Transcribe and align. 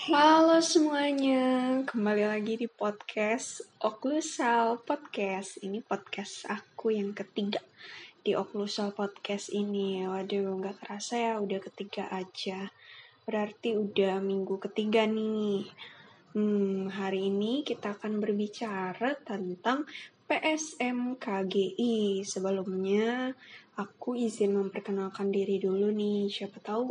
Halo 0.00 0.64
semuanya, 0.64 1.76
kembali 1.84 2.24
lagi 2.24 2.56
di 2.56 2.64
podcast 2.64 3.60
Oklusal 3.84 4.80
Podcast. 4.80 5.60
Ini 5.60 5.84
podcast 5.84 6.48
aku 6.48 6.88
yang 6.88 7.12
ketiga 7.12 7.60
di 8.24 8.32
Oklusal 8.32 8.96
Podcast 8.96 9.52
ini. 9.52 10.00
Waduh, 10.08 10.56
nggak 10.56 10.80
kerasa 10.80 11.20
ya, 11.20 11.32
udah 11.36 11.60
ketiga 11.68 12.08
aja. 12.08 12.72
Berarti 13.28 13.76
udah 13.76 14.24
minggu 14.24 14.56
ketiga 14.72 15.04
nih. 15.04 15.68
Hmm, 16.32 16.88
hari 16.88 17.28
ini 17.28 17.60
kita 17.60 17.92
akan 17.92 18.24
berbicara 18.24 19.20
tentang 19.20 19.84
PSMKGI. 20.24 22.24
Sebelumnya, 22.24 23.36
aku 23.76 24.16
izin 24.16 24.64
memperkenalkan 24.64 25.28
diri 25.28 25.60
dulu 25.60 25.92
nih. 25.92 26.32
Siapa 26.32 26.56
tahu 26.56 26.88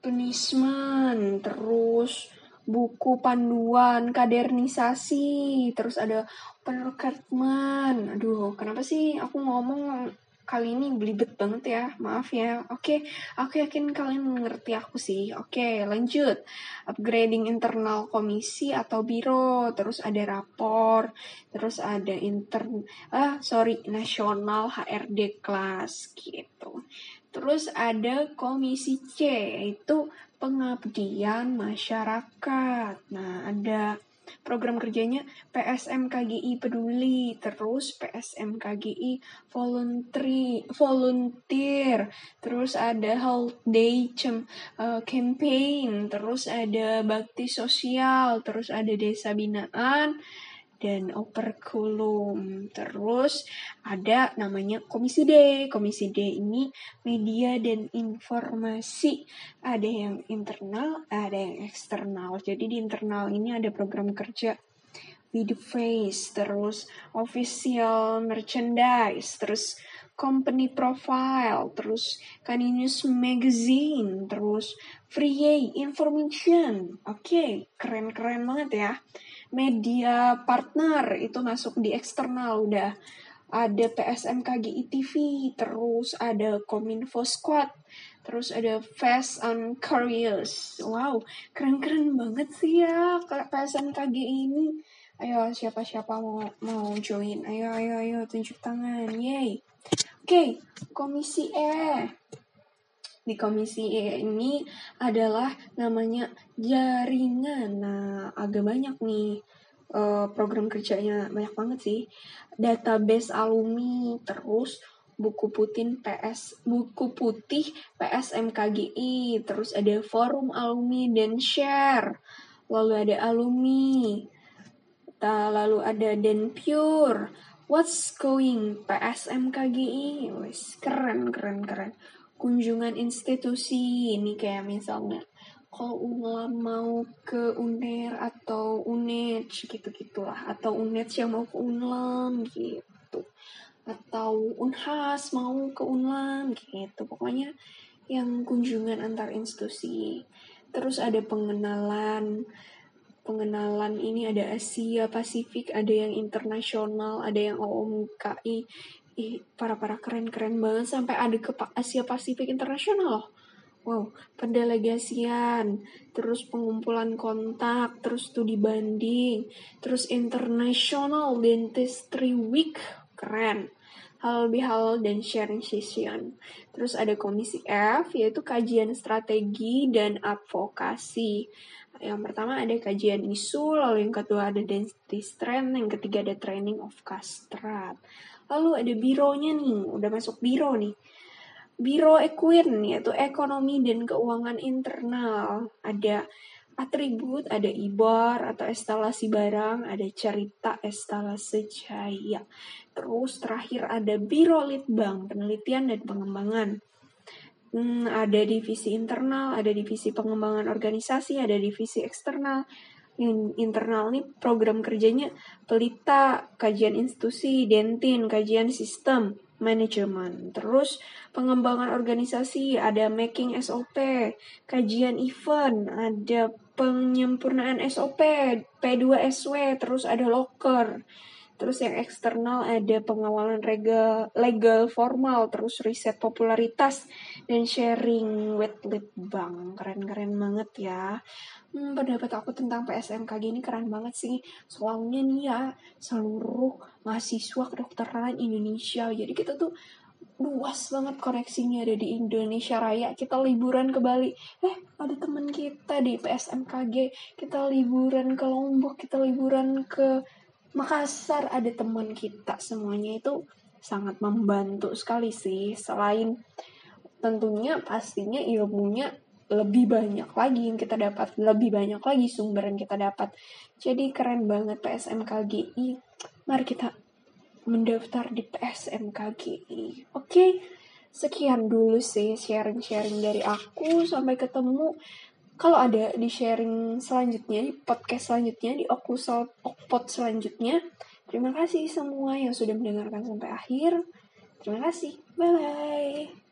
punishment, 0.00 1.44
terus 1.44 2.32
buku 2.64 3.20
panduan 3.20 4.16
kadernisasi, 4.16 5.70
terus 5.76 6.00
ada 6.00 6.24
open 6.64 6.88
recruitment. 6.88 8.16
Aduh, 8.16 8.56
kenapa 8.56 8.80
sih 8.80 9.20
aku 9.20 9.36
ngomong 9.36 10.08
kali 10.50 10.74
ini 10.74 10.90
belibet 10.98 11.38
banget 11.38 11.62
ya, 11.70 11.84
maaf 12.02 12.34
ya. 12.34 12.66
Oke, 12.74 13.06
aku 13.38 13.62
yakin 13.62 13.94
kalian 13.94 14.26
mengerti 14.26 14.74
aku 14.74 14.98
sih. 14.98 15.30
Oke, 15.38 15.86
lanjut. 15.86 16.42
Upgrading 16.90 17.46
internal 17.46 18.10
komisi 18.10 18.74
atau 18.74 19.06
biro, 19.06 19.70
terus 19.78 20.02
ada 20.02 20.18
rapor, 20.26 21.14
terus 21.54 21.78
ada 21.78 22.10
intern, 22.10 22.82
ah 23.14 23.38
sorry, 23.38 23.78
nasional 23.86 24.66
HRD 24.74 25.38
kelas 25.38 26.10
gitu. 26.18 26.82
Terus 27.30 27.70
ada 27.70 28.26
komisi 28.34 28.98
C, 29.06 29.30
yaitu 29.30 30.10
pengabdian 30.42 31.54
masyarakat. 31.54 32.98
Nah, 33.14 33.46
ada 33.46 34.02
program 34.42 34.80
kerjanya 34.80 35.22
PSM 35.50 36.10
KGI 36.10 36.58
peduli, 36.62 37.36
terus 37.38 37.96
PSM 37.96 38.56
KGI 38.56 39.20
voluntary, 39.50 40.64
volunteer, 40.72 42.10
terus 42.40 42.74
ada 42.74 43.16
health 43.18 43.58
day 43.66 44.10
cem, 44.14 44.46
uh, 44.78 45.00
campaign, 45.02 46.08
terus 46.08 46.46
ada 46.46 47.02
bakti 47.02 47.50
sosial, 47.50 48.42
terus 48.46 48.70
ada 48.70 48.92
desa 48.96 49.34
binaan, 49.36 50.18
dan 50.80 51.12
operculum. 51.12 52.66
Terus 52.72 53.44
ada 53.84 54.32
namanya 54.40 54.80
Komisi 54.88 55.28
D. 55.28 55.32
Komisi 55.68 56.08
D 56.08 56.40
ini 56.40 56.72
media 57.04 57.60
dan 57.60 57.92
informasi. 57.92 59.28
Ada 59.60 59.86
yang 59.86 60.24
internal, 60.32 61.04
ada 61.12 61.36
yang 61.36 61.68
eksternal. 61.68 62.40
Jadi 62.40 62.64
di 62.66 62.76
internal 62.80 63.28
ini 63.28 63.52
ada 63.52 63.68
program 63.68 64.16
kerja 64.16 64.56
video 65.30 65.54
face, 65.54 66.34
terus 66.34 66.90
official 67.14 68.18
merchandise, 68.26 69.38
terus 69.38 69.78
company 70.20 70.68
profile, 70.68 71.72
terus 71.72 72.20
Caninius 72.44 73.08
Magazine, 73.08 74.28
terus 74.28 74.76
free 75.08 75.72
information. 75.80 77.00
Oke, 77.08 77.24
okay, 77.24 77.50
keren-keren 77.80 78.44
banget 78.44 78.70
ya 78.76 78.92
media 79.50 80.44
partner 80.46 81.16
itu 81.18 81.40
masuk 81.40 81.80
di 81.80 81.96
eksternal 81.96 82.68
udah 82.68 82.92
ada 83.50 83.86
PSMKG 83.90 84.86
ITV, 84.86 85.12
terus 85.58 86.14
ada 86.22 86.62
Kominfo 86.62 87.26
Squad, 87.26 87.66
terus 88.22 88.54
ada 88.54 88.78
Fast 88.78 89.42
and 89.42 89.82
Curious. 89.82 90.78
Wow, 90.78 91.26
keren-keren 91.50 92.14
banget 92.14 92.54
sih 92.54 92.86
ya 92.86 93.18
PSMKG 93.26 94.14
ini. 94.14 94.78
Ayo 95.20 95.50
siapa-siapa 95.50 96.16
mau 96.22 96.46
mau 96.62 96.94
join? 97.02 97.42
Ayo 97.42 97.74
ayo 97.74 97.98
ayo 97.98 98.18
tunjuk 98.30 98.56
tangan. 98.62 99.10
Yay. 99.18 99.60
Oke, 100.20 100.60
komisi 100.92 101.48
E 101.50 102.20
di 103.20 103.38
komisi 103.38 103.94
E 103.94 104.18
ini 104.18 104.64
adalah 104.98 105.52
namanya 105.78 106.26
jaringan. 106.58 107.70
Nah, 107.78 108.34
agak 108.34 108.64
banyak 108.64 108.96
nih 108.98 109.38
uh, 109.94 110.26
program 110.32 110.66
kerjanya 110.66 111.30
banyak 111.30 111.54
banget 111.54 111.78
sih. 111.78 112.00
Database 112.56 113.30
alumni, 113.30 114.18
terus 114.26 114.82
buku 115.20 115.52
putih 115.52 116.00
PS 116.00 116.64
buku 116.64 117.12
putih 117.12 117.70
PSMKGI, 118.00 119.44
terus 119.44 119.76
ada 119.76 120.00
forum 120.00 120.50
alumni 120.50 121.12
dan 121.12 121.38
share. 121.38 122.18
Lalu 122.66 122.92
ada 123.06 123.16
alumni. 123.30 124.26
Lalu 125.20 125.78
ada 125.84 126.10
Den 126.16 126.50
Pure. 126.56 127.49
What's 127.70 128.18
going 128.18 128.82
PSMKGI? 128.82 130.26
Keren 130.82 131.30
keren 131.30 131.62
keren. 131.62 131.94
Kunjungan 132.34 132.98
institusi 132.98 134.10
ini 134.10 134.34
kayak 134.34 134.66
misalnya 134.66 135.22
kalau 135.70 136.02
Unlam 136.02 136.50
mau 136.58 137.06
ke 137.22 137.54
UNER 137.54 138.18
atau 138.18 138.82
UNED 138.82 139.46
gitu 139.46 139.86
gitulah 139.94 140.50
atau 140.50 140.74
UNED 140.82 141.14
yang 141.14 141.30
mau 141.30 141.46
ke 141.46 141.54
Unlam 141.54 142.42
gitu. 142.50 143.22
Atau 143.86 144.50
Unhas 144.58 145.30
mau 145.30 145.70
ke 145.70 145.86
Unlam 145.86 146.58
gitu. 146.58 147.06
Pokoknya 147.06 147.54
yang 148.10 148.42
kunjungan 148.42 148.98
antar 148.98 149.30
institusi. 149.30 150.26
Terus 150.74 150.98
ada 150.98 151.22
pengenalan 151.22 152.50
pengenalan 153.22 154.00
ini 154.00 154.26
ada 154.28 154.54
Asia 154.54 155.06
Pasifik 155.06 155.70
ada 155.70 155.92
yang 155.92 156.12
internasional 156.16 157.22
ada 157.22 157.38
yang 157.38 157.58
OMKI 157.60 158.66
ih 159.20 159.44
para 159.58 159.76
para 159.76 160.00
keren 160.00 160.32
keren 160.32 160.56
banget. 160.58 160.88
Sampai 160.88 161.20
ada 161.20 161.36
ke 161.36 161.52
Asia 161.76 162.02
Pasifik 162.06 162.48
Internasional 162.48 163.08
loh. 163.20 163.26
Wow 163.80 164.12
pendelegasian 164.36 165.80
terus 166.12 166.44
pengumpulan 166.44 167.16
kontak 167.16 168.04
terus 168.04 168.28
studi 168.28 168.60
banding 168.60 169.48
terus 169.80 170.08
international 170.12 171.40
dentistry 171.40 172.36
week. 172.36 172.76
Keren 173.16 173.68
hal 174.20 174.52
bihal 174.52 175.00
dan 175.00 175.24
sharing 175.24 175.64
session. 175.64 176.36
Terus 176.76 176.92
ada 176.92 177.16
komisi 177.16 177.64
F 177.68 178.12
yaitu 178.12 178.44
kajian 178.44 178.92
strategi 178.92 179.88
dan 179.88 180.20
advokasi. 180.20 181.48
Yang 182.00 182.20
pertama 182.24 182.60
ada 182.60 182.72
kajian 182.80 183.24
isu, 183.28 183.76
lalu 183.76 184.08
yang 184.08 184.14
kedua 184.14 184.48
ada 184.48 184.60
dentist 184.64 185.36
trend, 185.36 185.76
yang 185.76 185.88
ketiga 185.88 186.24
ada 186.24 186.36
training 186.36 186.80
of 186.80 186.96
castrat. 187.04 187.96
Lalu 188.48 188.70
ada 188.80 188.92
bironya 188.96 189.52
nih, 189.52 189.84
udah 189.88 190.08
masuk 190.08 190.40
biro 190.40 190.72
nih. 190.76 190.96
Biro 191.80 192.20
Equin 192.20 192.84
yaitu 192.84 193.12
ekonomi 193.16 193.80
dan 193.80 194.04
keuangan 194.04 194.60
internal. 194.60 195.72
Ada 195.80 196.28
atribut, 196.80 197.44
ada 197.52 197.68
ibar 197.68 198.40
atau 198.56 198.64
instalasi 198.64 199.28
barang, 199.28 199.84
ada 199.84 200.06
cerita 200.16 200.80
instalasi 200.80 201.68
jaya. 201.68 202.40
Terus 202.96 203.44
terakhir 203.44 203.84
ada 203.92 204.16
Biro 204.16 204.64
Litbang, 204.64 205.28
penelitian 205.28 205.92
dan 205.92 206.00
pengembangan. 206.08 206.68
Hmm, 207.70 208.08
ada 208.08 208.40
divisi 208.42 208.96
internal, 208.96 209.54
ada 209.54 209.70
divisi 209.70 210.10
pengembangan 210.10 210.66
organisasi, 210.66 211.38
ada 211.38 211.54
divisi 211.54 212.02
eksternal, 212.02 212.66
internal 213.60 214.08
nih 214.08 214.24
program 214.40 214.80
kerjanya 214.80 215.28
pelita, 215.68 216.48
kajian 216.56 216.96
institusi, 216.96 217.68
dentin, 217.68 218.26
kajian 218.26 218.72
sistem, 218.72 219.36
manajemen. 219.60 220.56
Terus 220.56 220.98
pengembangan 221.36 221.92
organisasi, 221.92 222.80
ada 222.80 223.12
making 223.12 223.54
SOP, 223.60 223.94
kajian 224.64 225.20
event, 225.20 225.86
ada 225.92 226.48
penyempurnaan 226.80 227.76
SOP, 227.92 228.24
P2SW, 228.80 229.76
terus 229.76 230.08
ada 230.08 230.24
locker. 230.24 231.04
Terus 231.60 231.84
yang 231.84 231.92
eksternal 232.00 232.64
ada 232.64 233.04
pengawalan 233.04 233.60
legal, 233.60 234.32
legal 234.32 234.88
formal, 234.88 235.52
terus 235.52 235.84
riset 235.84 236.16
popularitas 236.16 237.04
dan 237.44 237.68
sharing 237.68 238.56
with 238.56 238.80
lead 238.88 239.12
bank. 239.12 239.76
Keren-keren 239.76 240.40
banget 240.40 240.88
ya. 240.88 241.20
Hmm, 241.76 241.92
pendapat 241.92 242.32
aku 242.32 242.56
tentang 242.56 242.88
PSMKG 242.88 243.52
ini 243.52 243.60
keren 243.60 243.92
banget 243.92 244.16
sih. 244.16 244.40
Soalnya 244.64 245.20
nih 245.20 245.42
ya, 245.52 245.60
seluruh 246.00 246.80
mahasiswa 247.04 247.68
kedokteran 247.68 248.40
Indonesia. 248.40 249.12
Jadi 249.12 249.32
kita 249.36 249.60
tuh 249.60 249.76
luas 250.40 250.88
banget 250.88 251.20
koneksinya 251.20 251.84
ada 251.84 251.94
di 252.00 252.16
Indonesia 252.16 252.80
Raya. 252.80 253.12
Kita 253.12 253.36
liburan 253.36 253.92
ke 253.92 254.00
Bali. 254.00 254.32
Eh 254.64 254.76
ada 254.96 255.14
teman 255.20 255.52
kita 255.52 256.00
di 256.00 256.16
PSMKG 256.16 256.96
kita 257.36 257.68
liburan 257.68 258.36
ke 258.36 258.44
Lombok 258.48 258.96
kita 258.96 259.20
liburan 259.20 259.84
ke 259.84 260.24
Makassar. 260.72 261.52
Ada 261.52 261.76
teman 261.76 262.16
kita 262.16 262.56
semuanya. 262.56 263.20
Itu 263.20 263.44
sangat 263.84 264.16
membantu 264.24 264.96
sekali 264.96 265.28
sih. 265.28 265.76
Selain 265.76 266.40
tentunya 267.20 267.76
pastinya 267.84 268.40
ilmunya 268.40 269.12
lebih 269.52 269.92
banyak 269.92 270.30
lagi 270.32 270.62
yang 270.72 270.80
kita 270.80 270.96
dapat. 270.96 271.36
Lebih 271.36 271.68
banyak 271.68 272.00
lagi 272.00 272.26
sumber 272.32 272.64
yang 272.64 272.80
kita 272.80 272.96
dapat. 272.96 273.36
Jadi 273.76 274.08
keren 274.14 274.48
banget 274.48 274.80
PSMKGI 274.80 276.00
mari 276.48 276.64
kita 276.66 276.90
mendaftar 277.70 278.26
di 278.34 278.42
PSMKGI 278.42 280.10
oke 280.18 280.26
okay? 280.26 280.50
sekian 281.10 281.70
dulu 281.70 282.02
sih 282.02 282.34
sharing-sharing 282.34 283.22
dari 283.22 283.42
aku 283.46 284.02
sampai 284.06 284.34
ketemu 284.34 284.98
kalau 285.60 285.76
ada 285.76 286.16
di 286.16 286.24
sharing 286.32 287.04
selanjutnya, 287.04 287.60
di 287.60 287.76
podcast 287.76 288.32
selanjutnya, 288.32 288.80
di 288.80 288.88
Okusal 288.88 289.44
Okpot 289.60 290.08
selanjutnya. 290.08 290.80
Terima 291.28 291.52
kasih 291.52 291.84
semua 291.84 292.32
yang 292.40 292.56
sudah 292.56 292.72
mendengarkan 292.72 293.28
sampai 293.28 293.52
akhir. 293.52 294.00
Terima 294.64 294.88
kasih. 294.88 295.20
Bye-bye. 295.36 296.49